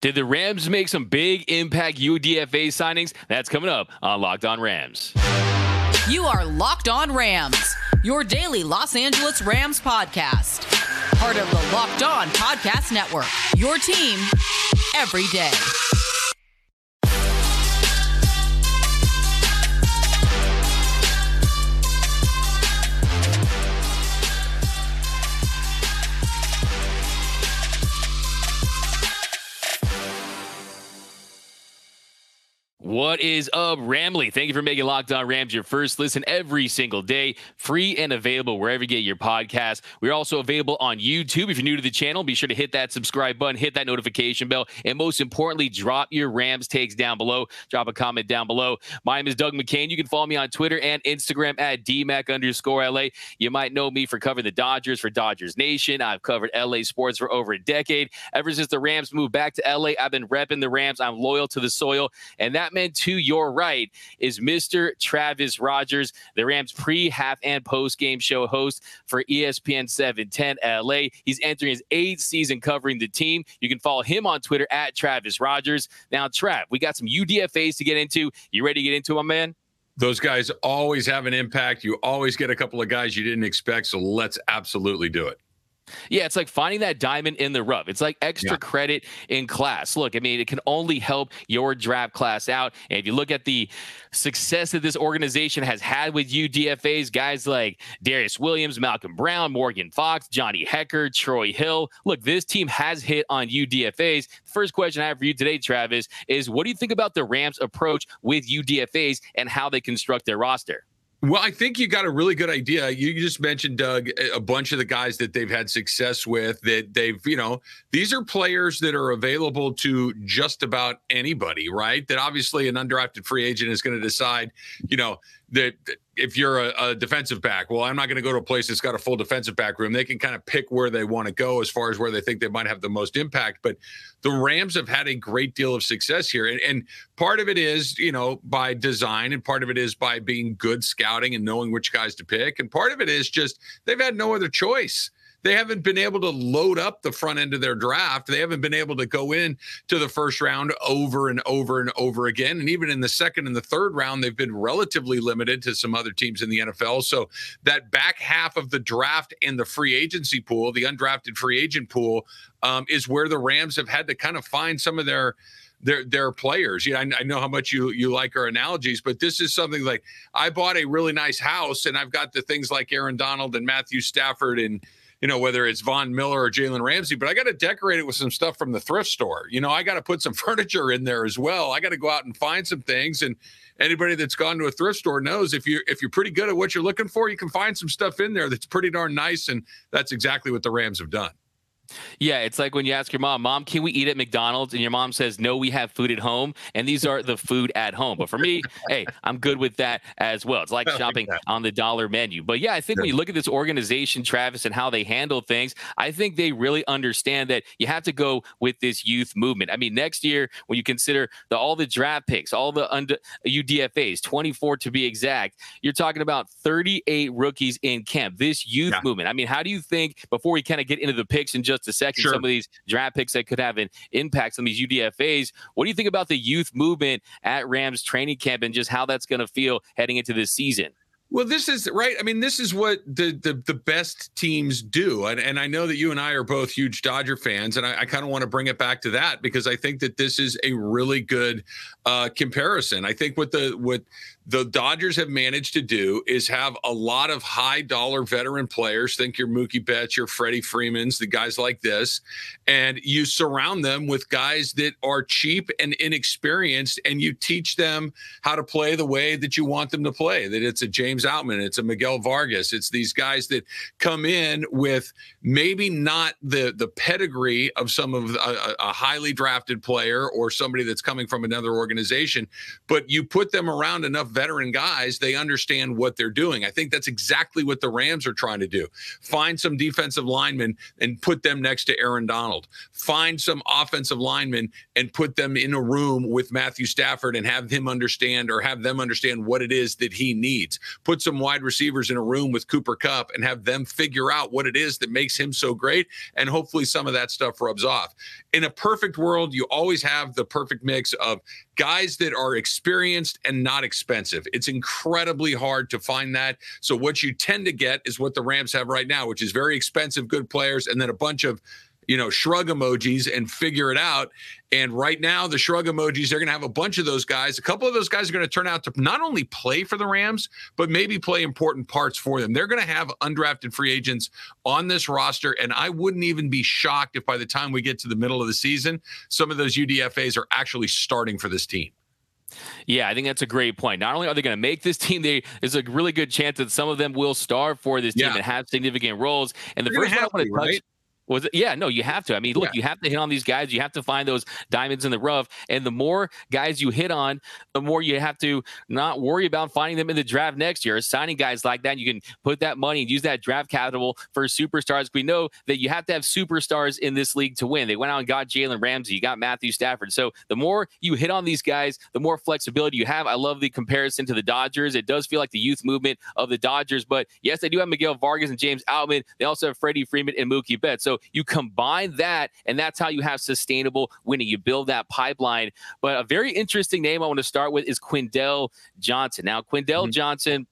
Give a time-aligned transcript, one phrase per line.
[0.00, 3.12] Did the Rams make some big impact UDFA signings?
[3.26, 5.12] That's coming up on Locked On Rams.
[6.08, 7.74] You are Locked On Rams,
[8.04, 10.70] your daily Los Angeles Rams podcast.
[11.18, 13.26] Part of the Locked On Podcast Network,
[13.56, 14.20] your team
[14.94, 15.50] every day.
[32.88, 34.32] What is up, Ramley?
[34.32, 38.14] Thank you for making Locked On Rams your first listen every single day, free and
[38.14, 39.82] available wherever you get your podcast.
[40.00, 41.50] We're also available on YouTube.
[41.50, 43.86] If you're new to the channel, be sure to hit that subscribe button, hit that
[43.86, 47.44] notification bell, and most importantly, drop your Rams takes down below.
[47.68, 48.78] Drop a comment down below.
[49.04, 49.90] My name is Doug McCain.
[49.90, 53.08] You can follow me on Twitter and Instagram at DMAC underscore LA.
[53.38, 56.00] You might know me for covering the Dodgers for Dodgers Nation.
[56.00, 58.08] I've covered LA sports for over a decade.
[58.32, 61.02] Ever since the Rams moved back to LA, I've been repping the Rams.
[61.02, 63.90] I'm loyal to the soil, and that man to your right
[64.20, 64.92] is Mr.
[65.00, 71.08] Travis Rogers, the Rams pre, half, and post game show host for ESPN 710 LA.
[71.24, 73.42] He's entering his eighth season covering the team.
[73.60, 75.88] You can follow him on Twitter at Travis Rogers.
[76.12, 78.30] Now, Trav, we got some UDFAs to get into.
[78.52, 79.56] You ready to get into, my man?
[79.96, 81.82] Those guys always have an impact.
[81.82, 83.88] You always get a couple of guys you didn't expect.
[83.88, 85.40] So let's absolutely do it.
[86.10, 87.88] Yeah, it's like finding that diamond in the rough.
[87.88, 88.56] It's like extra yeah.
[88.58, 89.96] credit in class.
[89.96, 92.74] Look, I mean, it can only help your draft class out.
[92.90, 93.68] And if you look at the
[94.12, 99.90] success that this organization has had with UDFAs, guys like Darious Williams, Malcolm Brown, Morgan
[99.90, 101.90] Fox, Johnny Hekker, Troy Hill.
[102.04, 104.28] Look, this team has hit on UDFAs.
[104.28, 107.14] The first question I have for you today, Travis, is what do you think about
[107.14, 110.84] the Rams' approach with UDFAs and how they construct their roster?
[111.20, 112.90] Well, I think you got a really good idea.
[112.90, 116.94] You just mentioned, Doug, a bunch of the guys that they've had success with that
[116.94, 117.60] they've, you know,
[117.90, 122.06] these are players that are available to just about anybody, right?
[122.06, 124.52] That obviously an undrafted free agent is going to decide,
[124.86, 125.18] you know,
[125.50, 125.74] that
[126.16, 128.68] if you're a, a, defensive back, well, I'm not going to go to a place
[128.68, 129.92] that's got a full defensive back room.
[129.92, 132.20] They can kind of pick where they want to go as far as where they
[132.20, 133.58] think they might have the most impact.
[133.62, 133.76] But
[134.22, 136.46] the Rams have had a great deal of success here.
[136.46, 136.84] And, and
[137.16, 140.56] part of it is, you know, by design, and part of it is by being
[140.58, 142.58] good scouting and knowing which guys to pick.
[142.58, 145.10] And part of it is just they've had no other choice
[145.42, 148.26] they haven't been able to load up the front end of their draft.
[148.26, 149.56] They haven't been able to go in
[149.88, 152.60] to the first round over and over and over again.
[152.60, 155.94] And even in the second and the third round, they've been relatively limited to some
[155.94, 157.04] other teams in the NFL.
[157.04, 157.28] So
[157.62, 161.88] that back half of the draft and the free agency pool, the undrafted free agent
[161.88, 162.26] pool,
[162.62, 165.36] um, is where the Rams have had to kind of find some of their
[165.80, 166.86] their their players.
[166.86, 169.84] Yeah, I, I, know how much you you like our analogies, but this is something
[169.84, 170.02] like
[170.34, 173.64] I bought a really nice house and I've got the things like Aaron Donald and
[173.64, 174.84] Matthew Stafford and
[175.20, 178.06] you know, whether it's Von Miller or Jalen Ramsey, but I got to decorate it
[178.06, 179.46] with some stuff from the thrift store.
[179.50, 181.72] You know, I got to put some furniture in there as well.
[181.72, 183.22] I got to go out and find some things.
[183.22, 183.34] And
[183.80, 186.56] anybody that's gone to a thrift store knows if you're if you're pretty good at
[186.56, 189.48] what you're looking for, you can find some stuff in there that's pretty darn nice.
[189.48, 191.30] And that's exactly what the Rams have done.
[192.20, 194.80] Yeah, it's like when you ask your mom, "Mom, can we eat at McDonald's?" and
[194.80, 197.94] your mom says, "No, we have food at home." And these are the food at
[197.94, 198.18] home.
[198.18, 200.62] But for me, hey, I'm good with that as well.
[200.62, 202.42] It's like shopping on the dollar menu.
[202.42, 205.40] But yeah, I think when you look at this organization, Travis, and how they handle
[205.40, 209.70] things, I think they really understand that you have to go with this youth movement.
[209.70, 213.16] I mean, next year when you consider the all the draft picks, all the under
[213.46, 218.38] UDFA's, 24 to be exact, you're talking about 38 rookies in camp.
[218.38, 219.00] This youth yeah.
[219.04, 219.28] movement.
[219.28, 221.64] I mean, how do you think before we kind of get into the picks and
[221.64, 222.22] just just a second.
[222.22, 222.32] Sure.
[222.32, 225.52] Some of these draft picks that could have an impact on these UDFAs.
[225.74, 229.06] What do you think about the youth movement at Rams training camp and just how
[229.06, 230.90] that's going to feel heading into this season?
[231.30, 232.16] Well, this is right.
[232.18, 235.86] I mean, this is what the the, the best teams do, and and I know
[235.86, 238.42] that you and I are both huge Dodger fans, and I, I kind of want
[238.42, 241.64] to bring it back to that because I think that this is a really good
[242.06, 243.04] uh, comparison.
[243.04, 244.02] I think what the what
[244.48, 249.14] the Dodgers have managed to do is have a lot of high dollar veteran players.
[249.14, 252.22] Think your Mookie Betts, your Freddie Freemans, the guys like this,
[252.66, 258.10] and you surround them with guys that are cheap and inexperienced, and you teach them
[258.40, 260.48] how to play the way that you want them to play.
[260.48, 263.66] That it's a James Outman, it's a Miguel Vargas, it's these guys that
[263.98, 265.12] come in with
[265.42, 270.84] maybe not the the pedigree of some of a, a highly drafted player or somebody
[270.84, 272.48] that's coming from another organization,
[272.86, 276.64] but you put them around enough veteran guys, they understand what they're doing.
[276.64, 278.86] I think that's exactly what the Rams are trying to do.
[279.20, 282.68] Find some defensive linemen and put them next to Aaron Donald.
[282.92, 287.68] Find some offensive linemen and put them in a room with Matthew Stafford and have
[287.68, 290.78] him understand or have them understand what it is that he needs.
[291.02, 294.52] Put some wide receivers in a room with Cooper Kupp and have them figure out
[294.52, 296.06] what it is that makes him so great.
[296.36, 298.14] And hopefully some of that stuff rubs off.
[298.52, 301.40] In a perfect world, you always have the perfect mix of
[301.74, 304.27] guys that are experienced and not expensive.
[304.32, 306.58] It's incredibly hard to find that.
[306.80, 309.52] So what you tend to get is what the Rams have right now, which is
[309.52, 311.60] very expensive, good players, and then a bunch of
[312.08, 314.32] you know, shrug emojis and figure it out.
[314.72, 317.58] And right now, the shrug emojis, they're going to have a bunch of those guys.
[317.58, 319.98] A couple of those guys are going to turn out to not only play for
[319.98, 322.54] the Rams, but maybe play important parts for them.
[322.54, 324.30] They're going to have undrafted free agents
[324.64, 325.52] on this roster.
[325.52, 328.40] And I wouldn't even be shocked if by the time we get to the middle
[328.40, 331.92] of the season, some of those UDFAs are actually starting for this team.
[332.86, 334.00] Yeah, I think that's a great point.
[334.00, 336.58] Not only are they going to make this team, they, there's a really good chance
[336.58, 338.36] that some of them will star for this team yeah.
[338.36, 339.54] and have significant roles.
[339.76, 340.66] And the They're first one I want to touch.
[340.66, 340.82] Right?
[341.28, 341.50] Was it?
[341.52, 342.36] Yeah, no, you have to.
[342.36, 342.70] I mean, look, yeah.
[342.74, 343.72] you have to hit on these guys.
[343.72, 345.48] You have to find those diamonds in the rough.
[345.68, 347.40] And the more guys you hit on,
[347.74, 351.00] the more you have to not worry about finding them in the draft next year.
[351.00, 354.46] Signing guys like that, you can put that money and use that draft capital for
[354.46, 355.10] superstars.
[355.12, 357.88] We know that you have to have superstars in this league to win.
[357.88, 360.12] They went out and got Jalen Ramsey, you got Matthew Stafford.
[360.12, 363.26] So the more you hit on these guys, the more flexibility you have.
[363.26, 364.94] I love the comparison to the Dodgers.
[364.94, 367.88] It does feel like the youth movement of the Dodgers, but yes, they do have
[367.88, 369.24] Miguel Vargas and James Outman.
[369.38, 371.04] They also have Freddie Freeman and Mookie Betts.
[371.04, 374.48] So you combine that, and that's how you have sustainable winning.
[374.48, 375.70] You build that pipeline.
[376.00, 379.44] But a very interesting name I want to start with is Quindell Johnson.
[379.44, 380.10] Now, Quindell mm-hmm.
[380.10, 380.66] Johnson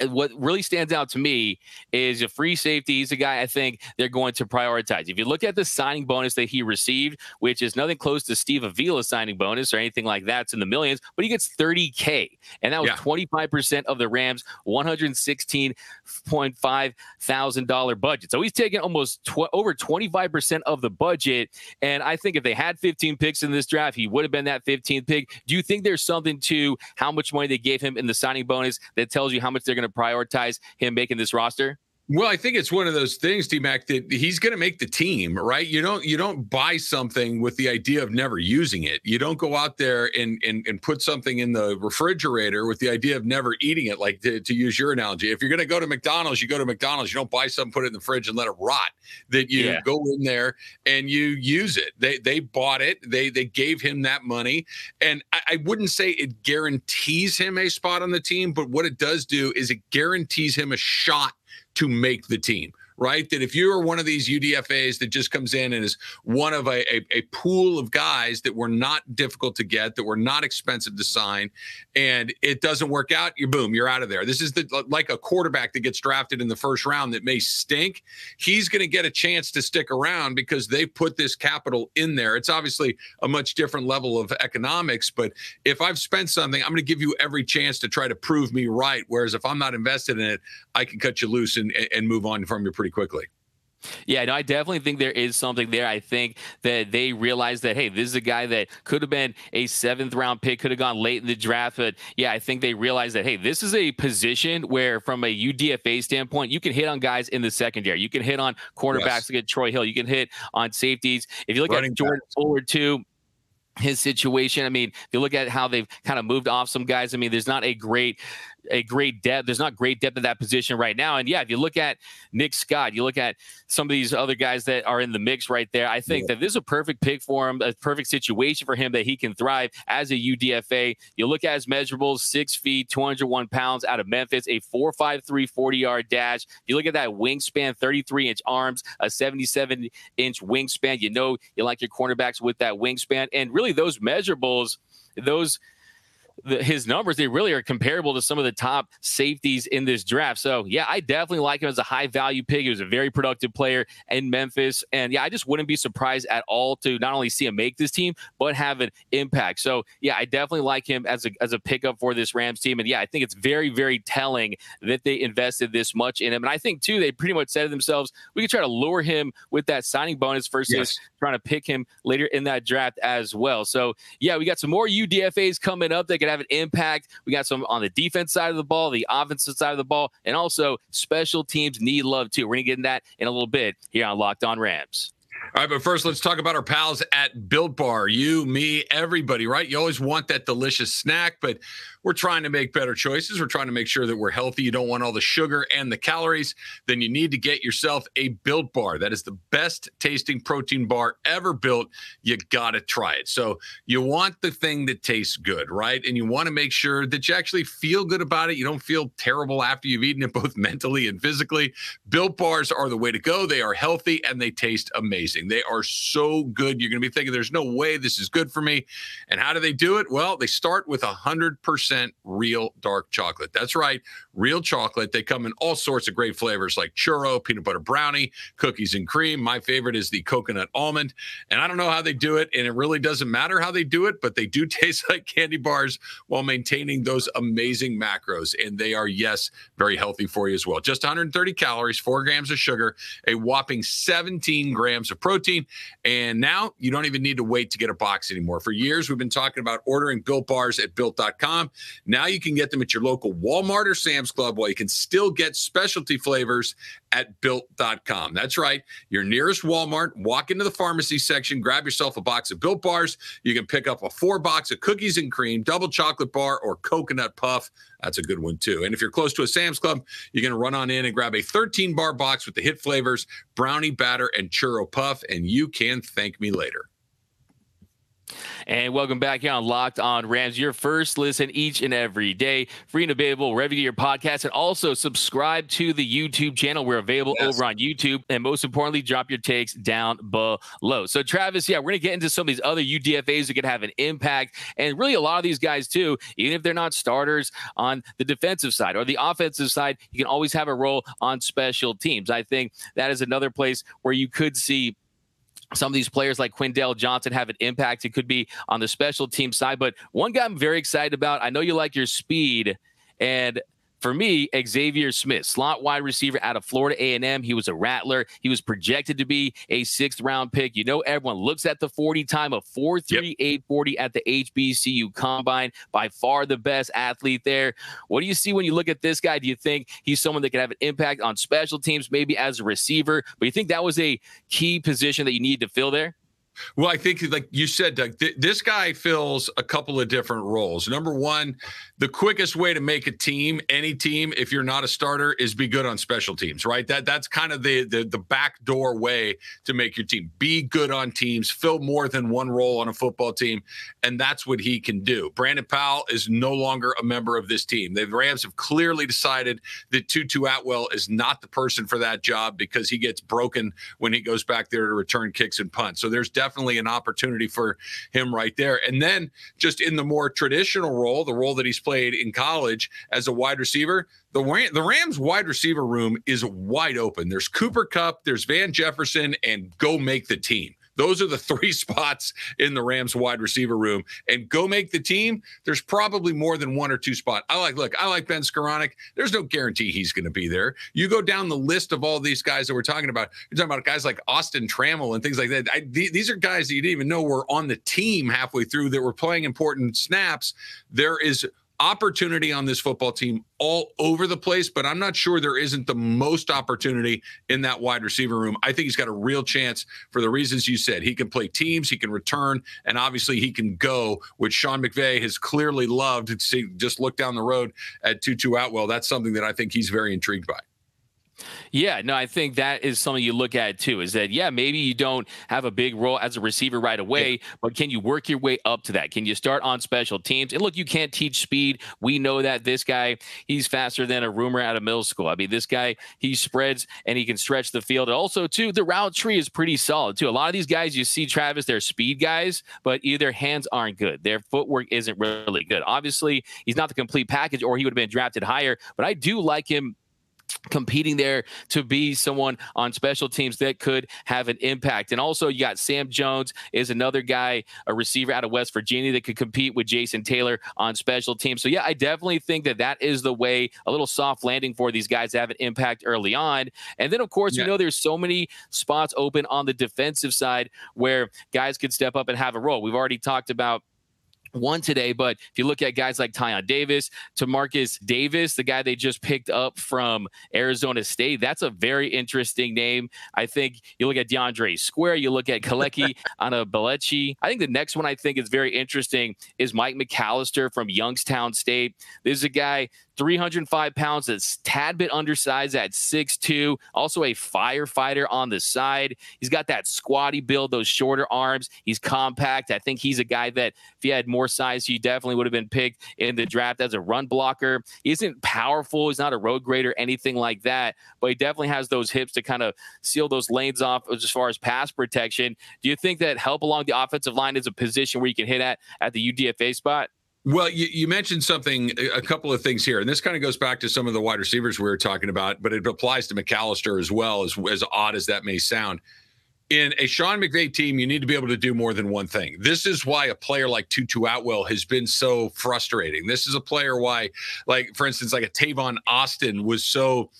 [0.00, 1.58] Uh, what really stands out to me
[1.92, 2.98] is a free safety.
[2.98, 5.08] He's a guy I think they're going to prioritize.
[5.08, 8.36] If you look at the signing bonus that he received, which is nothing close to
[8.36, 11.48] Steve Avila's signing bonus or anything like that, it's in the millions, but he gets
[11.56, 12.38] 30K.
[12.62, 12.96] And that was yeah.
[12.96, 18.30] 25% of the Rams' $116.5 thousand budget.
[18.30, 21.50] So he's taking almost tw- over 25% of the budget.
[21.82, 24.44] And I think if they had 15 picks in this draft, he would have been
[24.46, 25.42] that 15th pick.
[25.46, 28.46] Do you think there's something to how much money they gave him in the signing
[28.46, 31.78] bonus that tells you how much they're going to prioritize him making this roster?
[32.08, 34.78] Well, I think it's one of those things, D Mac, that he's going to make
[34.78, 35.66] the team, right?
[35.66, 39.00] You don't you don't buy something with the idea of never using it.
[39.02, 42.88] You don't go out there and and, and put something in the refrigerator with the
[42.88, 43.98] idea of never eating it.
[43.98, 46.58] Like to, to use your analogy, if you're going to go to McDonald's, you go
[46.58, 47.12] to McDonald's.
[47.12, 48.90] You don't buy something, put it in the fridge, and let it rot.
[49.30, 49.80] That you yeah.
[49.80, 50.54] go in there
[50.84, 51.90] and you use it.
[51.98, 52.98] They they bought it.
[53.10, 54.64] They they gave him that money,
[55.00, 58.86] and I, I wouldn't say it guarantees him a spot on the team, but what
[58.86, 61.32] it does do is it guarantees him a shot
[61.76, 63.28] to make the team right?
[63.30, 66.54] That if you are one of these UDFAs that just comes in and is one
[66.54, 70.16] of a, a, a, pool of guys that were not difficult to get, that were
[70.16, 71.50] not expensive to sign,
[71.94, 74.24] and it doesn't work out, you boom, you're out of there.
[74.24, 77.38] This is the, like a quarterback that gets drafted in the first round that may
[77.38, 78.02] stink.
[78.38, 82.14] He's going to get a chance to stick around because they put this capital in
[82.14, 82.36] there.
[82.36, 85.32] It's obviously a much different level of economics, but
[85.64, 88.52] if I've spent something, I'm going to give you every chance to try to prove
[88.52, 89.04] me right.
[89.08, 90.40] Whereas if I'm not invested in it,
[90.74, 93.24] I can cut you loose and, and move on from your pretty pretty quickly.
[94.06, 95.86] Yeah, no, I definitely think there is something there.
[95.86, 99.34] I think that they realized that, hey, this is a guy that could have been
[99.52, 101.76] a seventh round pick, could have gone late in the draft.
[101.76, 105.52] But yeah, I think they realized that, hey, this is a position where, from a
[105.52, 108.00] UDFA standpoint, you can hit on guys in the secondary.
[108.00, 109.30] You can hit on cornerbacks yes.
[109.30, 109.84] like Troy Hill.
[109.84, 111.26] You can hit on safeties.
[111.46, 113.04] If you look Running at Jordan Fuller, too,
[113.78, 114.64] his situation.
[114.64, 117.18] I mean, if you look at how they've kind of moved off some guys, I
[117.18, 118.20] mean, there's not a great
[118.70, 119.46] a great depth.
[119.46, 121.16] There's not great depth at that position right now.
[121.16, 121.98] And yeah, if you look at
[122.32, 123.36] Nick Scott, you look at
[123.66, 125.88] some of these other guys that are in the mix right there.
[125.88, 126.34] I think yeah.
[126.34, 129.16] that this is a perfect pick for him, a perfect situation for him that he
[129.16, 130.96] can thrive as a UDFA.
[131.16, 135.78] You look at his measurables: six feet, 201 pounds, out of Memphis, a 4.53 40
[135.78, 136.44] yard dash.
[136.44, 141.00] If You look at that wingspan: 33 inch arms, a 77 inch wingspan.
[141.00, 144.78] You know you like your cornerbacks with that wingspan, and really those measurables,
[145.16, 145.58] those
[146.44, 150.04] the, his numbers, they really are comparable to some of the top safeties in this
[150.04, 150.38] draft.
[150.38, 152.62] So, yeah, I definitely like him as a high value pick.
[152.62, 154.84] He was a very productive player in Memphis.
[154.92, 157.76] And yeah, I just wouldn't be surprised at all to not only see him make
[157.76, 159.60] this team, but have an impact.
[159.60, 162.78] So, yeah, I definitely like him as a, as a pickup for this Rams team.
[162.78, 166.44] And yeah, I think it's very, very telling that they invested this much in him.
[166.44, 169.02] And I think, too, they pretty much said to themselves, we could try to lure
[169.02, 170.98] him with that signing bonus versus yes.
[171.18, 173.64] trying to pick him later in that draft as well.
[173.64, 177.08] So, yeah, we got some more UDFAs coming up that could have an impact.
[177.24, 179.84] We got some on the defense side of the ball, the offensive side of the
[179.84, 182.46] ball, and also special teams need love too.
[182.46, 185.12] We're going to get in that in a little bit here on Locked On Rams.
[185.54, 188.08] All right, but first, let's talk about our pals at Built Bar.
[188.08, 189.68] You, me, everybody, right?
[189.68, 191.58] You always want that delicious snack, but
[192.06, 193.40] we're trying to make better choices.
[193.40, 194.62] We're trying to make sure that we're healthy.
[194.62, 196.54] You don't want all the sugar and the calories.
[196.86, 199.00] Then you need to get yourself a Built Bar.
[199.00, 201.88] That is the best tasting protein bar ever built.
[202.22, 203.26] You got to try it.
[203.26, 206.00] So you want the thing that tastes good, right?
[206.06, 208.56] And you want to make sure that you actually feel good about it.
[208.56, 211.74] You don't feel terrible after you've eaten it, both mentally and physically.
[212.08, 213.46] Built Bars are the way to go.
[213.46, 215.48] They are healthy and they taste amazing.
[215.48, 216.80] They are so good.
[216.80, 218.86] You're going to be thinking, there's no way this is good for me.
[219.26, 220.08] And how do they do it?
[220.08, 223.52] Well, they start with 100% real dark chocolate.
[223.52, 224.02] That's right,
[224.36, 225.12] real chocolate.
[225.12, 229.08] They come in all sorts of great flavors like churro, peanut butter brownie, cookies and
[229.08, 229.40] cream.
[229.40, 231.14] My favorite is the coconut almond.
[231.50, 233.84] And I don't know how they do it, and it really doesn't matter how they
[233.84, 238.54] do it, but they do taste like candy bars while maintaining those amazing macros.
[238.64, 240.80] And they are, yes, very healthy for you as well.
[240.80, 245.66] Just 130 calories, four grams of sugar, a whopping 17 grams of protein.
[246.04, 248.60] And now you don't even need to wait to get a box anymore.
[248.60, 251.70] For years, we've been talking about ordering built bars at built.com.
[252.04, 254.88] Now you can get them at your local Walmart or Sam's Club while you can
[254.88, 256.74] still get specialty flavors
[257.12, 258.34] at built.com.
[258.34, 258.82] That's right.
[259.10, 263.18] Your nearest Walmart, walk into the pharmacy section, grab yourself a box of built bars.
[263.42, 266.76] You can pick up a four box of cookies and cream, double chocolate bar, or
[266.76, 267.70] coconut puff.
[268.02, 268.84] That's a good one too.
[268.84, 271.14] And if you're close to a Sam's Club, you're going to run on in and
[271.14, 275.46] grab a 13 bar box with the hit flavors, brownie batter, and churro puff, and
[275.46, 276.88] you can thank me later.
[278.66, 282.66] And welcome back here on Locked On Rams, your first listen each and every day,
[282.88, 284.44] free and available wherever you get your podcast.
[284.44, 286.84] And also subscribe to the YouTube channel.
[286.84, 287.54] We're available yes.
[287.54, 288.24] over on YouTube.
[288.28, 291.06] And most importantly, drop your takes down below.
[291.06, 293.64] So, Travis, yeah, we're going to get into some of these other UDFAs that could
[293.64, 294.56] have an impact.
[294.76, 298.24] And really, a lot of these guys, too, even if they're not starters on the
[298.24, 302.30] defensive side or the offensive side, you can always have a role on special teams.
[302.30, 304.96] I think that is another place where you could see
[305.74, 308.04] some of these players like Quindell Johnson have an impact.
[308.04, 309.78] It could be on the special team side.
[309.78, 312.78] But one guy I'm very excited about, I know you like your speed,
[313.20, 313.60] and
[314.00, 317.42] for me, Xavier Smith, slot wide receiver out of Florida A&M.
[317.42, 318.26] He was a rattler.
[318.40, 320.76] He was projected to be a sixth round pick.
[320.76, 324.04] You know, everyone looks at the 40 time of 4.3840 yep.
[324.04, 325.72] at the HBCU Combine.
[325.92, 327.74] By far the best athlete there.
[328.08, 329.38] What do you see when you look at this guy?
[329.38, 332.60] Do you think he's someone that could have an impact on special teams, maybe as
[332.60, 333.24] a receiver?
[333.38, 336.16] But you think that was a key position that you need to fill there?
[336.76, 340.44] Well, I think, like you said, Doug, th- this guy fills a couple of different
[340.44, 340.88] roles.
[340.88, 341.56] Number one,
[341.98, 345.54] the quickest way to make a team, any team, if you're not a starter, is
[345.54, 346.86] be good on special teams, right?
[346.86, 350.30] That that's kind of the the, the backdoor way to make your team.
[350.38, 353.62] Be good on teams, fill more than one role on a football team,
[354.02, 355.30] and that's what he can do.
[355.34, 357.94] Brandon Powell is no longer a member of this team.
[357.94, 359.60] The Rams have clearly decided
[359.90, 364.12] that Tutu Atwell is not the person for that job because he gets broken when
[364.12, 366.02] he goes back there to return kicks and punts.
[366.02, 367.78] So there's definitely an opportunity for
[368.12, 368.80] him right there.
[368.86, 372.90] And then just in the more traditional role, the role that he's played in college
[373.12, 377.28] as a wide receiver, the the Rams wide receiver room is wide open.
[377.28, 380.74] There's Cooper Kupp, there's Van Jefferson, and go make the team.
[380.96, 384.02] Those are the three spots in the Rams wide receiver room.
[384.28, 385.42] And go make the team.
[385.64, 387.44] There's probably more than one or two spot.
[387.48, 388.92] I like, look, I like Ben Skowronek.
[389.14, 390.74] There's no guarantee he's going to be there.
[390.94, 393.28] You go down the list of all these guys that we're talking about.
[393.50, 395.68] You're talking about guys like Austin Trammell and things like that.
[395.72, 398.64] I, th- these are guys that you didn't even know were on the team halfway
[398.64, 400.54] through that were playing important snaps.
[400.90, 401.46] There is
[401.80, 405.86] opportunity on this football team all over the place, but I'm not sure there isn't
[405.86, 408.56] the most opportunity in that wide receiver room.
[408.62, 411.02] I think he's got a real chance for the reasons you said.
[411.02, 415.20] He can play teams, he can return, and obviously he can go, which Sean McVay
[415.22, 416.40] has clearly loved.
[416.40, 418.86] See, just look down the road at Tutu Atwell.
[418.86, 420.60] That's something that I think he's very intrigued by.
[421.72, 424.00] Yeah, no, I think that is something you look at too.
[424.00, 427.32] Is that yeah, maybe you don't have a big role as a receiver right away,
[427.32, 427.38] yeah.
[427.60, 429.10] but can you work your way up to that?
[429.10, 430.52] Can you start on special teams?
[430.52, 431.82] And look, you can't teach speed.
[432.00, 435.28] We know that this guy, he's faster than a rumor out of middle school.
[435.28, 438.08] I mean, this guy, he spreads and he can stretch the field.
[438.08, 440.28] And also, too, the route tree is pretty solid too.
[440.28, 443.98] A lot of these guys you see, Travis, they're speed guys, but either hands aren't
[443.98, 444.22] good.
[444.24, 445.82] Their footwork isn't really good.
[445.86, 448.78] Obviously, he's not the complete package, or he would have been drafted higher.
[448.96, 449.96] But I do like him
[450.70, 455.12] competing there to be someone on special teams that could have an impact.
[455.12, 459.12] And also, you got Sam Jones is another guy, a receiver out of West Virginia
[459.12, 461.62] that could compete with Jason Taylor on special teams.
[461.62, 464.90] So yeah, I definitely think that that is the way a little soft landing for
[464.92, 466.68] these guys to have an impact early on.
[466.98, 467.64] And then of course, yeah.
[467.64, 472.16] we know there's so many spots open on the defensive side where guys could step
[472.16, 472.82] up and have a role.
[472.82, 473.82] We've already talked about
[474.60, 475.12] one today.
[475.12, 478.96] But if you look at guys like Tyon Davis, to Marcus Davis, the guy they
[478.96, 483.08] just picked up from Arizona State, that's a very interesting name.
[483.34, 487.36] I think you look at DeAndre Square, you look at Kaleki Belechi.
[487.42, 491.52] I think the next one I think is very interesting is Mike McAllister from Youngstown
[491.52, 491.94] State.
[492.24, 498.26] This is a guy 305 pounds, that's tad bit undersized at 6'2, also a firefighter
[498.30, 499.16] on the side.
[499.40, 501.70] He's got that squatty build, those shorter arms.
[501.84, 502.70] He's compact.
[502.70, 505.52] I think he's a guy that if he had more size, he definitely would have
[505.52, 507.82] been picked in the draft as a run blocker.
[508.02, 511.88] He isn't powerful, he's not a road grader, anything like that, but he definitely has
[511.88, 515.56] those hips to kind of seal those lanes off as far as pass protection.
[515.82, 518.46] Do you think that help along the offensive line is a position where you can
[518.46, 520.10] hit at at the UDFA spot?
[520.46, 523.56] Well, you, you, mentioned something, a couple of things here, and this kind of goes
[523.56, 526.36] back to some of the wide receivers we were talking about, but it applies to
[526.36, 529.00] McAllister as well, as, as odd as that may sound.
[529.68, 532.28] In a Sean McVay team, you need to be able to do more than one
[532.28, 532.56] thing.
[532.60, 536.26] This is why a player like Tutu Atwell has been so frustrating.
[536.26, 537.30] This is a player why,
[537.66, 540.30] like, for instance, like a Tavon Austin was so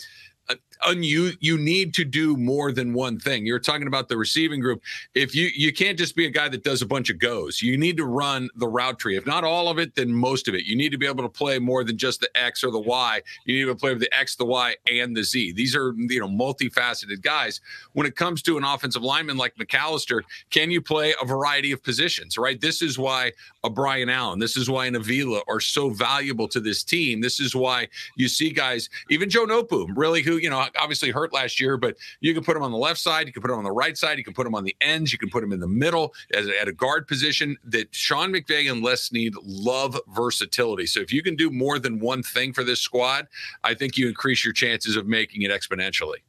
[0.49, 0.55] uh,
[0.85, 3.47] un, you you need to do more than one thing.
[3.47, 4.83] You're talking about the receiving group.
[5.15, 7.63] If you you can't just be a guy that does a bunch of goes.
[7.63, 9.17] You need to run the route tree.
[9.17, 10.65] If not all of it, then most of it.
[10.65, 13.23] You need to be able to play more than just the X or the Y.
[13.45, 15.53] You need to play with the X, the Y, and the Z.
[15.53, 17.61] These are you know multifaceted guys.
[17.93, 21.83] When it comes to an offensive lineman like McAllister, can you play a variety of
[21.83, 22.39] positions?
[22.39, 22.61] Right.
[22.61, 23.33] This is why
[23.65, 24.39] a Brian Allen.
[24.39, 27.21] This is why an Avila are so valuable to this team.
[27.21, 31.33] This is why you see guys, even Joe Noteboom, really who you know obviously hurt
[31.33, 33.59] last year, but you can put him on the left side, you can put him
[33.59, 35.53] on the right side, you can put him on the ends, you can put him
[35.53, 37.57] in the middle as at a guard position.
[37.65, 40.87] That Sean McVay and Les Snead love versatility.
[40.87, 43.27] So if you can do more than one thing for this squad,
[43.65, 46.23] I think you increase your chances of making it exponentially.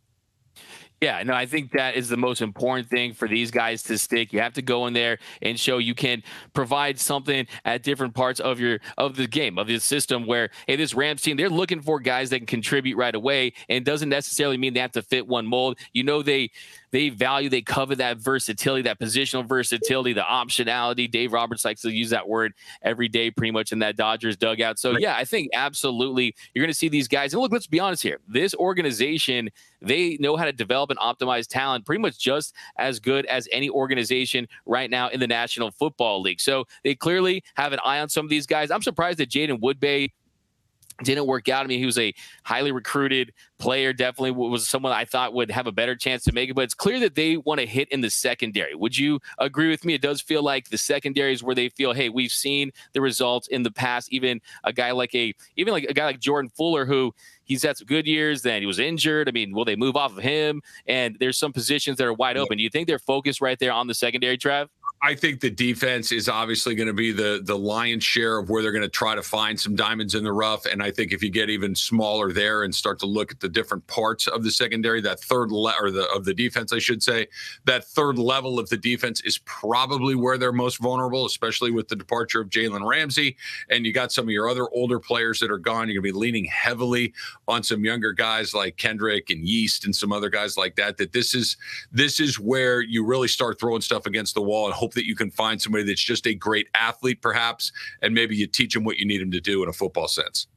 [0.99, 4.33] Yeah, no, I think that is the most important thing for these guys to stick.
[4.33, 6.23] You have to go in there and show you can
[6.55, 10.75] provide something at different parts of your of the game, of the system where, hey,
[10.75, 14.57] this Rams team, they're looking for guys that can contribute right away and doesn't necessarily
[14.57, 15.77] mean they have to fit one mold.
[15.93, 16.49] You know, they
[16.91, 21.09] they value, they cover that versatility, that positional versatility, the optionality.
[21.09, 24.79] Dave Roberts likes to use that word every day, pretty much in that Dodgers dugout.
[24.79, 27.33] So, yeah, I think absolutely you're going to see these guys.
[27.33, 28.19] And look, let's be honest here.
[28.27, 29.49] This organization,
[29.81, 33.69] they know how to develop and optimize talent pretty much just as good as any
[33.69, 36.39] organization right now in the National Football League.
[36.41, 38.71] So, they clearly have an eye on some of these guys.
[38.71, 40.11] I'm surprised that Jaden Woodbey
[41.03, 41.63] didn't work out.
[41.63, 42.13] I mean, he was a
[42.43, 46.49] highly recruited player, definitely was someone I thought would have a better chance to make
[46.49, 48.75] it, but it's clear that they want to hit in the secondary.
[48.75, 49.93] Would you agree with me?
[49.93, 53.47] It does feel like the secondary is where they feel, hey, we've seen the results
[53.47, 54.11] in the past.
[54.11, 57.13] Even a guy like a, even like a guy like Jordan Fuller, who
[57.45, 59.27] he's had some good years, then he was injured.
[59.27, 60.61] I mean, will they move off of him?
[60.85, 62.57] And there's some positions that are wide open.
[62.57, 64.67] Do you think they're focused right there on the secondary, Trav?
[64.99, 68.63] I think the defense is obviously going to be the the lion's share of where
[68.63, 70.65] they're going to try to find some diamonds in the rough.
[70.65, 73.47] And I think if you get even smaller there and start to look at the
[73.47, 77.03] different parts of the secondary, that third le- or the of the defense, I should
[77.03, 77.27] say,
[77.65, 81.95] that third level of the defense is probably where they're most vulnerable, especially with the
[81.95, 83.37] departure of Jalen Ramsey.
[83.69, 85.89] And you got some of your other older players that are gone.
[85.89, 87.13] You're going to be leaning heavily
[87.47, 90.97] on some younger guys like Kendrick and Yeast and some other guys like that.
[90.97, 91.55] That this is
[91.91, 95.15] this is where you really start throwing stuff against the wall and hope that you
[95.15, 98.95] can find somebody that's just a great athlete, perhaps, and maybe you teach them what
[98.95, 100.47] you need them to do in a football sense.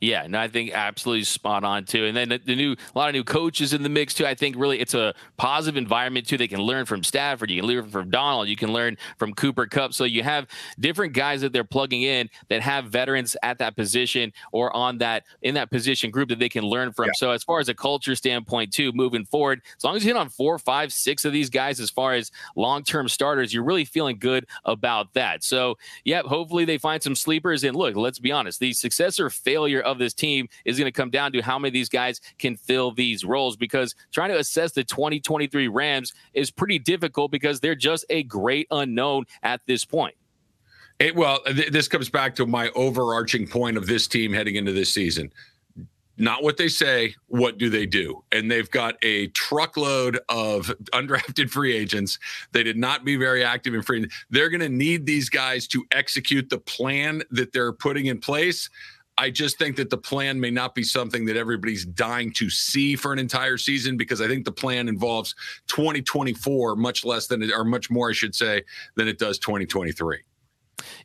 [0.00, 2.06] Yeah, no, I think absolutely spot on too.
[2.06, 4.26] And then the, the, new, a lot of new coaches in the mix too.
[4.26, 6.36] I think really it's a positive environment too.
[6.36, 9.66] They can learn from Stafford, you can learn from Donald, you can learn from Cooper
[9.66, 9.94] Kupp.
[9.94, 10.46] So you have
[10.78, 15.24] different guys that they're plugging in that have veterans at that position or on that
[15.42, 17.06] in that position group that they can learn from.
[17.06, 17.12] Yeah.
[17.16, 20.16] So as far as a culture standpoint too, moving forward, as long as you hit
[20.16, 23.84] on four, five, six of these guys as far as long term starters, you're really
[23.84, 25.44] feeling good about that.
[25.44, 27.64] So yeah, hopefully they find some sleepers.
[27.64, 29.30] And look, let's be honest, the success or
[29.62, 32.20] failure of this team is going to come down to how many of these guys
[32.38, 37.60] can fill these roles because trying to assess the 2023 Rams is pretty difficult because
[37.60, 40.16] they're just a great unknown at this point.
[40.98, 44.72] It, well, th- this comes back to my overarching point of this team heading into
[44.72, 45.30] this season
[46.18, 48.22] not what they say, what do they do?
[48.32, 52.18] And they've got a truckload of undrafted free agents.
[52.52, 54.06] They did not be very active in free.
[54.30, 58.68] They're going to need these guys to execute the plan that they're putting in place.
[59.22, 62.96] I just think that the plan may not be something that everybody's dying to see
[62.96, 65.36] for an entire season because I think the plan involves
[65.68, 68.64] 2024 much less than it, or much more, I should say,
[68.96, 70.24] than it does 2023.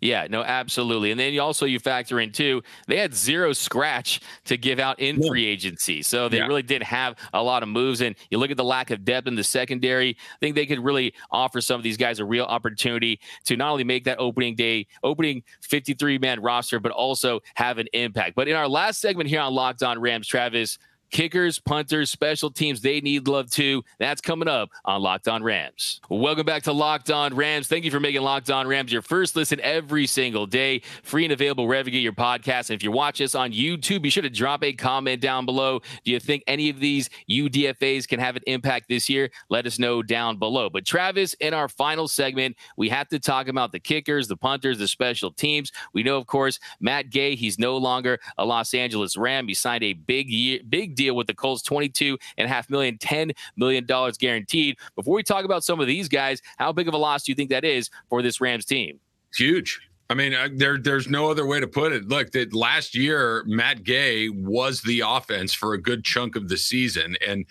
[0.02, 1.12] Yeah, no, absolutely.
[1.12, 5.00] And then you also you factor in too, they had zero scratch to give out
[5.00, 6.02] in free agency.
[6.02, 6.48] So they yeah.
[6.48, 8.02] really didn't have a lot of moves.
[8.02, 10.84] And you look at the lack of depth in the secondary, I think they could
[10.84, 14.56] really offer some of these guys a real opportunity to not only make that opening
[14.56, 18.36] day, opening 53 man roster, but also have an impact.
[18.36, 20.78] But in our last segment here on Locked On Rams, Travis,
[21.12, 23.84] kickers, punters, special teams, they need love too.
[24.00, 26.02] That's coming up on Locked On Rams.
[26.10, 27.68] Welcome back to Locked On Rams.
[27.68, 30.82] Thank you for making Locked On Rams your first listen every single day.
[31.04, 32.70] Free and available wherever you get your podcast.
[32.70, 35.80] And if you watch us on YouTube, be sure to drop a comment down below.
[36.04, 39.30] Do you think any of these UDFAs can have an impact this year?
[39.50, 40.70] Let us know down below.
[40.70, 44.78] But Travis, in our final segment, we have to talk about the kickers, the punters,
[44.78, 45.72] the special teams.
[45.94, 49.48] We know, of course, Matt Gay, he's no longer a Los Angeles Ram.
[49.48, 52.98] He signed a big year, big deal with the Colts, 22 and a half million,
[52.98, 53.86] $10 million
[54.20, 54.78] guaranteed.
[54.96, 57.36] Before we talk about some of these guys, how big of a loss do you
[57.36, 59.00] think that is for this Rams team?
[59.36, 59.80] Huge.
[60.10, 62.08] I mean, uh, there there's no other way to put it.
[62.08, 66.56] Look, that last year Matt Gay was the offense for a good chunk of the
[66.56, 67.46] season, and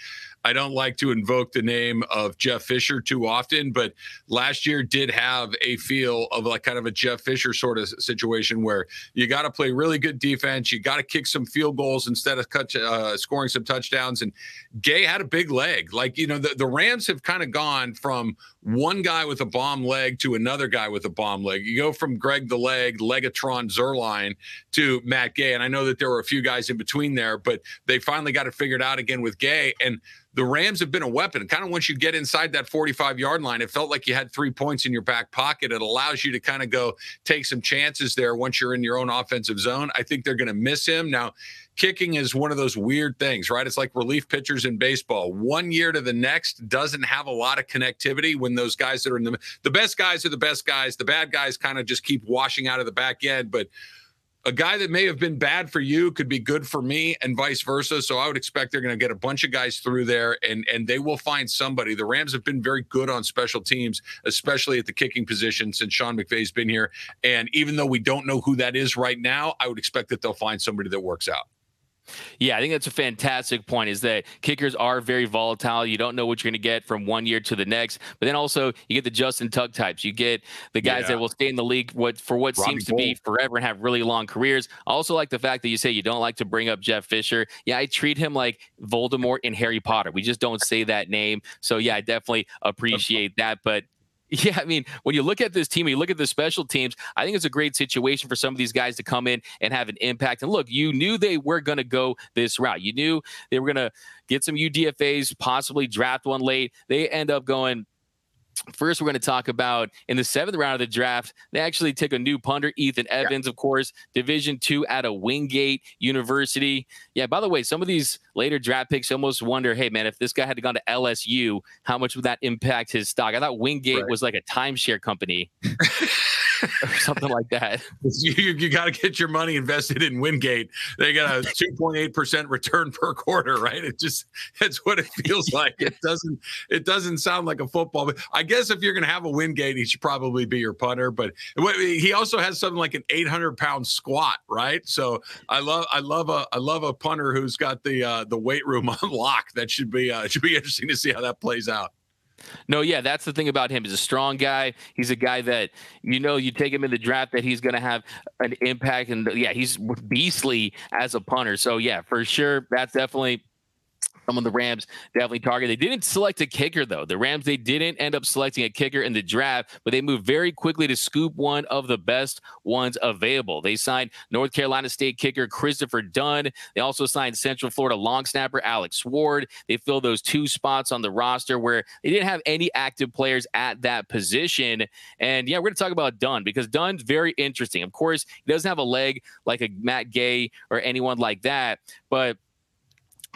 [0.47, 3.95] I don't like to invoke the name of Jeff Fisher too often, but
[4.29, 7.89] last year did have a feel of like kind of a Jeff Fisher sort of
[7.99, 11.77] situation where you got to play really good defense, you got to kick some field
[11.77, 14.23] goals instead of cut, uh, scoring some touchdowns.
[14.23, 14.33] And
[14.81, 15.93] Gay had a big leg.
[15.93, 19.47] Like you know, the, the Rams have kind of gone from one guy with a
[19.47, 21.65] bomb leg to another guy with a bomb leg.
[21.65, 24.35] You go from Greg the Leg, Legatron Zuerlein
[24.73, 25.55] to Matt Gay.
[25.55, 28.33] And I know that there were a few guys in between there, but they finally
[28.33, 29.73] got it figured out again with Gay.
[29.81, 30.01] And
[30.35, 31.47] the Rams have been a weapon.
[31.47, 34.33] Kind of once you get inside that 45 yard line, it felt like you had
[34.33, 35.71] three points in your back pocket.
[35.71, 38.99] It allows you to kind of go take some chances there once you're in your
[38.99, 39.91] own offensive zone.
[39.95, 41.09] I think they're going to miss him.
[41.09, 41.35] Now,
[41.77, 43.67] kicking is one of those weird things, right?
[43.67, 45.33] It's like relief pitchers in baseball.
[45.33, 49.13] One year to the next doesn't have a lot of connectivity when those guys that
[49.13, 50.97] are in the the best guys are the best guys.
[50.97, 53.69] The bad guys kind of just keep washing out of the back end, but
[54.47, 57.37] a guy that may have been bad for you could be good for me and
[57.37, 58.01] vice versa.
[58.01, 60.65] So I would expect they're going to get a bunch of guys through there and
[60.73, 61.97] and they will find somebody.
[61.97, 65.93] The Rams have been very good on special teams, especially at the kicking position since
[65.93, 66.93] Sean McVay's been here.
[67.25, 70.23] And even though we don't know who that is right now, I would expect that
[70.23, 71.49] they'll find somebody that works out.
[72.39, 73.91] Yeah, I think that's a fantastic point.
[73.91, 75.87] Is that kickers are very volatile.
[75.87, 77.99] You don't know what you're going to get from one year to the next.
[78.19, 80.05] But then also you get the Justin Tuck types.
[80.05, 80.43] You get
[80.73, 81.09] the guys yeah.
[81.09, 83.65] that will stay in the league what for what Robbie seems to be forever and
[83.65, 84.69] have really long careers.
[84.87, 87.07] I also like the fact that you say you don't like to bring up Jeff
[87.07, 87.47] Fisher.
[87.65, 90.11] Yeah, I treat him like Voldemort in Harry Potter.
[90.11, 91.43] We just don't say that name.
[91.61, 93.59] So yeah, I definitely appreciate that.
[93.65, 93.85] But
[94.29, 96.97] Yeah, I mean, when you look at this team, you look at the special teams,
[97.17, 99.73] I think it's a great situation for some of these guys to come in and
[99.73, 100.43] have an impact.
[100.43, 102.81] And look, you knew they were going to go this route.
[102.81, 103.93] You knew they were going to
[104.27, 106.73] get some UDFAs, possibly draft one late.
[106.89, 107.87] They end up going
[108.73, 111.35] First, we're going to talk about in the seventh round of the draft.
[111.53, 113.51] They actually took a new punter, Ethan Evans, yeah.
[113.51, 116.87] of course, Division two out of Wingate University.
[117.15, 117.27] Yeah.
[117.27, 120.33] By the way, some of these later draft picks almost wonder, hey man, if this
[120.33, 123.35] guy had gone to LSU, how much would that impact his stock?
[123.35, 124.11] I thought Wingate right.
[124.11, 125.51] was like a timeshare company.
[126.83, 127.83] or something like that.
[128.19, 130.71] You, you got to get your money invested in Wingate.
[130.99, 131.41] They got a
[131.81, 133.85] 2.8% return per quarter, right?
[133.85, 134.27] It just
[134.61, 135.75] it's what it feels like.
[135.79, 136.39] It doesn't
[136.71, 138.07] it doesn't sound like a football.
[138.07, 140.73] But I guess if you're going to have a Wingate, he should probably be your
[140.73, 141.11] punter.
[141.11, 144.87] But he also has something like an 800 pound squat, right?
[144.89, 148.39] So I love I love a I love a punter who's got the uh, the
[148.39, 149.53] weight room on lock.
[149.55, 151.93] That should be uh, should be interesting to see how that plays out.
[152.69, 153.85] No, yeah, that's the thing about him.
[153.85, 154.75] He's a strong guy.
[154.95, 155.71] He's a guy that
[156.03, 158.03] you know you take him in the draft that he's going to have
[158.41, 161.57] an impact, and yeah, he's beastly as a punter.
[161.57, 163.43] So yeah, for sure, that's definitely
[164.27, 165.69] some of the Rams definitely target.
[165.69, 167.05] They didn't select a kicker though.
[167.05, 170.27] The Rams they didn't end up selecting a kicker in the draft, but they moved
[170.27, 173.63] very quickly to scoop one of the best ones available.
[173.63, 176.51] They signed North Carolina State kicker Christopher Dunn.
[176.75, 179.49] They also signed Central Florida long snapper Alex Ward.
[179.69, 183.47] They filled those two spots on the roster where they didn't have any active players
[183.55, 184.85] at that position.
[185.21, 187.83] And yeah, we're going to talk about Dunn because Dunn's very interesting.
[187.83, 191.79] Of course, he doesn't have a leg like a Matt Gay or anyone like that,
[192.11, 192.37] but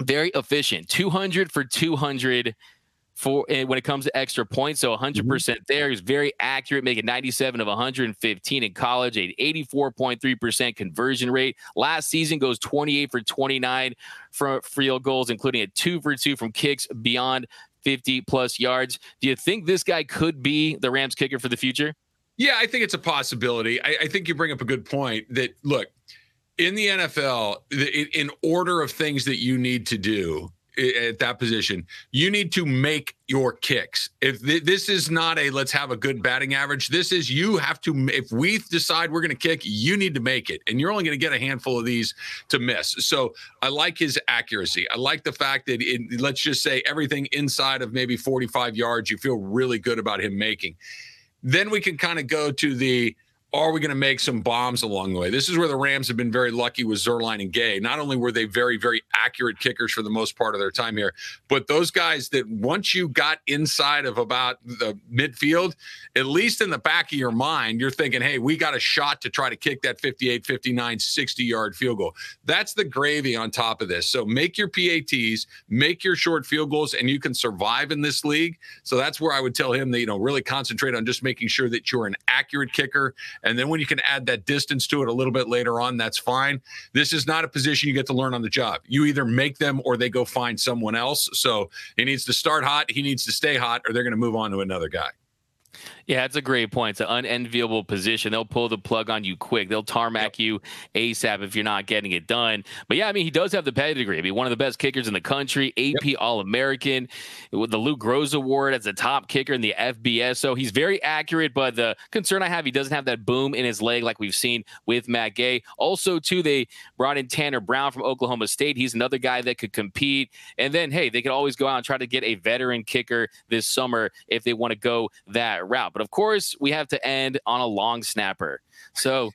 [0.00, 2.54] very efficient 200 for 200
[3.20, 4.80] for when it comes to extra points.
[4.80, 5.28] So 100% mm-hmm.
[5.28, 5.90] percent there.
[5.90, 11.58] He's very accurate, making 97 of 115 in college, a 84.3% conversion rate.
[11.76, 13.94] Last season goes 28 for 29
[14.30, 17.46] from field goals, including a two for two from kicks beyond
[17.84, 18.98] 50 plus yards.
[19.20, 21.94] Do you think this guy could be the Rams kicker for the future?
[22.38, 23.82] Yeah, I think it's a possibility.
[23.82, 25.88] I, I think you bring up a good point that look,
[26.60, 27.56] in the NFL,
[28.12, 32.64] in order of things that you need to do, at that position, you need to
[32.64, 34.10] make your kicks.
[34.20, 37.56] If th- this is not a let's have a good batting average, this is you
[37.58, 38.08] have to.
[38.08, 41.04] If we decide we're going to kick, you need to make it, and you're only
[41.04, 42.14] going to get a handful of these
[42.48, 42.94] to miss.
[42.98, 44.88] So I like his accuracy.
[44.90, 49.10] I like the fact that it, let's just say everything inside of maybe 45 yards,
[49.10, 50.76] you feel really good about him making.
[51.42, 53.16] Then we can kind of go to the
[53.52, 55.30] are we going to make some bombs along the way?
[55.30, 57.80] This is where the Rams have been very lucky with Zuerlein and Gay.
[57.80, 60.96] Not only were they very, very accurate kickers for the most part of their time
[60.96, 61.14] here,
[61.48, 65.74] but those guys that once you got inside of about the midfield,
[66.14, 69.20] at least in the back of your mind, you're thinking, hey, we got a shot
[69.22, 72.14] to try to kick that 58, 59, 60 yard field goal.
[72.44, 74.06] That's the gravy on top of this.
[74.06, 78.24] So make your PATs, make your short field goals, and you can survive in this
[78.24, 78.58] league.
[78.84, 81.48] So that's where I would tell him that, you know, really concentrate on just making
[81.48, 85.02] sure that you're an accurate kicker and then when you can add that distance to
[85.02, 86.60] it a little bit later on, that's fine.
[86.92, 88.80] This is not a position you get to learn on the job.
[88.86, 91.28] You either make them or they go find someone else.
[91.32, 94.16] So he needs to start hot, he needs to stay hot, or they're going to
[94.16, 95.10] move on to another guy.
[96.10, 96.94] Yeah, that's a great point.
[96.94, 98.32] It's an unenviable position.
[98.32, 99.68] They'll pull the plug on you quick.
[99.68, 100.38] They'll tarmac yep.
[100.40, 100.60] you
[100.96, 102.64] ASAP if you're not getting it done.
[102.88, 104.18] But yeah, I mean, he does have the pedigree.
[104.18, 106.16] I mean, one of the best kickers in the country, AP yep.
[106.18, 107.06] All American,
[107.52, 110.38] with the Lou Groza Award as a top kicker in the FBS.
[110.38, 111.54] So he's very accurate.
[111.54, 114.34] But the concern I have, he doesn't have that boom in his leg like we've
[114.34, 115.62] seen with Matt Gay.
[115.78, 118.76] Also, too, they brought in Tanner Brown from Oklahoma State.
[118.76, 120.32] He's another guy that could compete.
[120.58, 123.28] And then, hey, they could always go out and try to get a veteran kicker
[123.48, 125.92] this summer if they want to go that route.
[125.92, 128.62] But but of course, we have to end on a long snapper.
[128.94, 129.32] So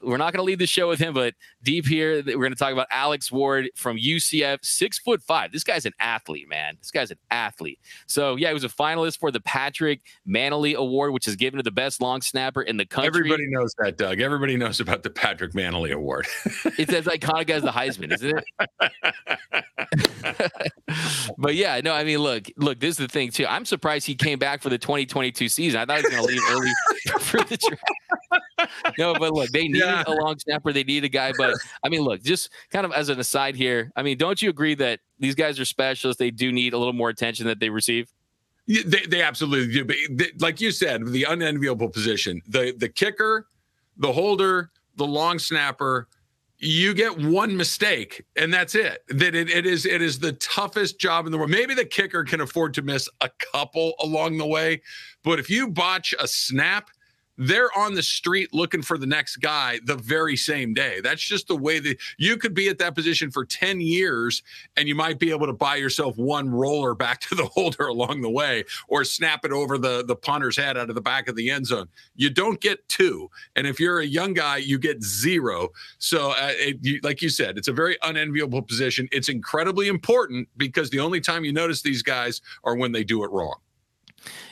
[0.00, 2.58] we're not going to leave the show with him, but deep here, we're going to
[2.58, 5.52] talk about Alex Ward from UCF, six foot five.
[5.52, 6.76] This guy's an athlete, man.
[6.80, 7.78] This guy's an athlete.
[8.06, 11.62] So yeah, he was a finalist for the Patrick Mannelly Award, which is given to
[11.62, 13.08] the best long snapper in the country.
[13.08, 14.20] Everybody knows that, Doug.
[14.20, 16.26] Everybody knows about the Patrick Mannelly Award.
[16.78, 18.44] it's as iconic as the Heisman, isn't it?
[21.38, 23.46] but yeah, no, I mean, look, look, this is the thing too.
[23.46, 25.80] I'm surprised he came back for the 2022 season.
[25.80, 26.70] I thought he was going to leave early
[27.20, 27.82] for the draft.
[28.98, 30.04] No, but look, they need yeah.
[30.06, 30.72] a long snapper.
[30.72, 31.32] They need a guy.
[31.36, 34.50] But I mean, look, just kind of as an aside here, I mean, don't you
[34.50, 36.18] agree that these guys are specialists?
[36.18, 38.10] They do need a little more attention that they receive.
[38.66, 39.84] Yeah, they, they absolutely do.
[39.84, 43.46] But they, like you said, the unenviable position, the the kicker,
[43.96, 46.08] the holder, the long snapper,
[46.58, 50.98] you get one mistake and that's it that it, it is it is the toughest
[50.98, 54.46] job in the world maybe the kicker can afford to miss a couple along the
[54.46, 54.80] way
[55.22, 56.90] but if you botch a snap
[57.38, 61.00] they're on the street looking for the next guy the very same day.
[61.00, 64.42] That's just the way that you could be at that position for 10 years
[64.76, 68.20] and you might be able to buy yourself one roller back to the holder along
[68.20, 71.36] the way or snap it over the, the punter's head out of the back of
[71.36, 71.88] the end zone.
[72.16, 73.30] You don't get two.
[73.54, 75.68] And if you're a young guy, you get zero.
[75.98, 79.08] So, uh, it, you, like you said, it's a very unenviable position.
[79.12, 83.22] It's incredibly important because the only time you notice these guys are when they do
[83.24, 83.56] it wrong.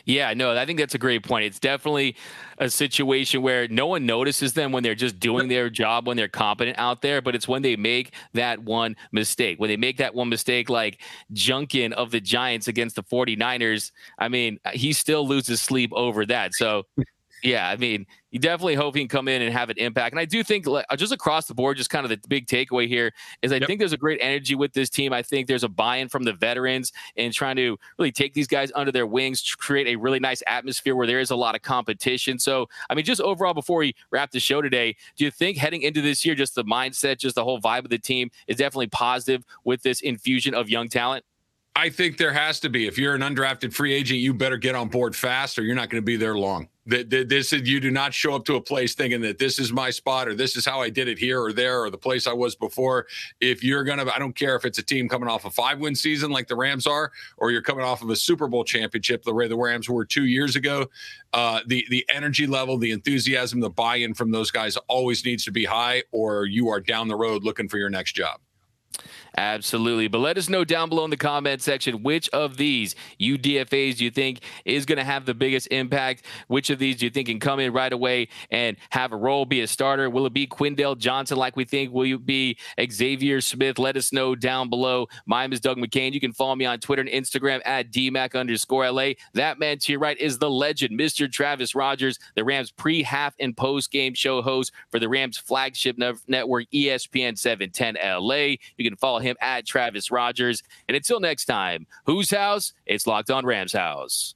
[0.05, 1.45] Yeah, no, I think that's a great point.
[1.45, 2.17] It's definitely
[2.59, 6.29] a situation where no one notices them when they're just doing their job, when they're
[6.29, 9.59] competent out there, but it's when they make that one mistake.
[9.59, 11.03] When they make that one mistake, like
[11.33, 16.55] Junkin of the Giants against the 49ers, I mean, he still loses sleep over that.
[16.55, 16.85] So,
[17.43, 20.13] yeah, I mean, you definitely hope he can come in and have an impact.
[20.13, 20.67] And I do think
[20.99, 23.67] just across the board, just kind of the big takeaway here is I yep.
[23.67, 25.11] think there's a great energy with this team.
[25.11, 28.71] I think there's a buy-in from the veterans and trying to really take these guys
[28.75, 31.63] under their wings, to create a really nice atmosphere where there is a lot of
[31.63, 32.39] competition.
[32.39, 35.81] So, I mean, just overall, before we wrap the show today, do you think heading
[35.81, 38.89] into this year, just the mindset, just the whole vibe of the team is definitely
[38.89, 41.25] positive with this infusion of young talent?
[41.77, 42.87] I think there has to be.
[42.87, 45.91] If you're an undrafted free agent, you better get on board fast or you're not
[45.91, 46.69] going to be there long.
[46.87, 49.91] This is you do not show up to a place thinking that this is my
[49.91, 52.33] spot or this is how I did it here or there or the place I
[52.33, 53.07] was before.
[53.41, 55.95] If you're gonna, I don't care if it's a team coming off a five win
[55.95, 59.35] season like the Rams are, or you're coming off of a Super Bowl championship the
[59.35, 60.87] way the Rams were two years ago.
[61.35, 65.45] Uh, the the energy level, the enthusiasm, the buy in from those guys always needs
[65.45, 68.41] to be high, or you are down the road looking for your next job.
[69.39, 70.09] Absolutely.
[70.09, 74.05] But let us know down below in the comment section which of these UDFAs do
[74.05, 76.25] you think is going to have the biggest impact?
[76.49, 79.45] Which of these do you think can come in right away and have a role,
[79.45, 80.09] be a starter?
[80.09, 81.93] Will it be Quindell Johnson like we think?
[81.93, 82.57] Will it be
[82.91, 83.79] Xavier Smith?
[83.79, 85.07] Let us know down below.
[85.27, 86.15] My name is Doug McCain.
[86.15, 89.11] You can follow me on Twitter and Instagram at DMAC underscore LA.
[89.35, 91.31] That man to your right is the legend, Mr.
[91.31, 95.99] Travis Rogers, the Rams pre, half, and post game show host for the Rams flagship
[95.99, 98.57] network, ESPN 710 LA.
[98.79, 100.63] You can follow him him at Travis Rogers.
[100.89, 102.73] And until next time, whose house?
[102.87, 104.36] It's Locked On Rams House.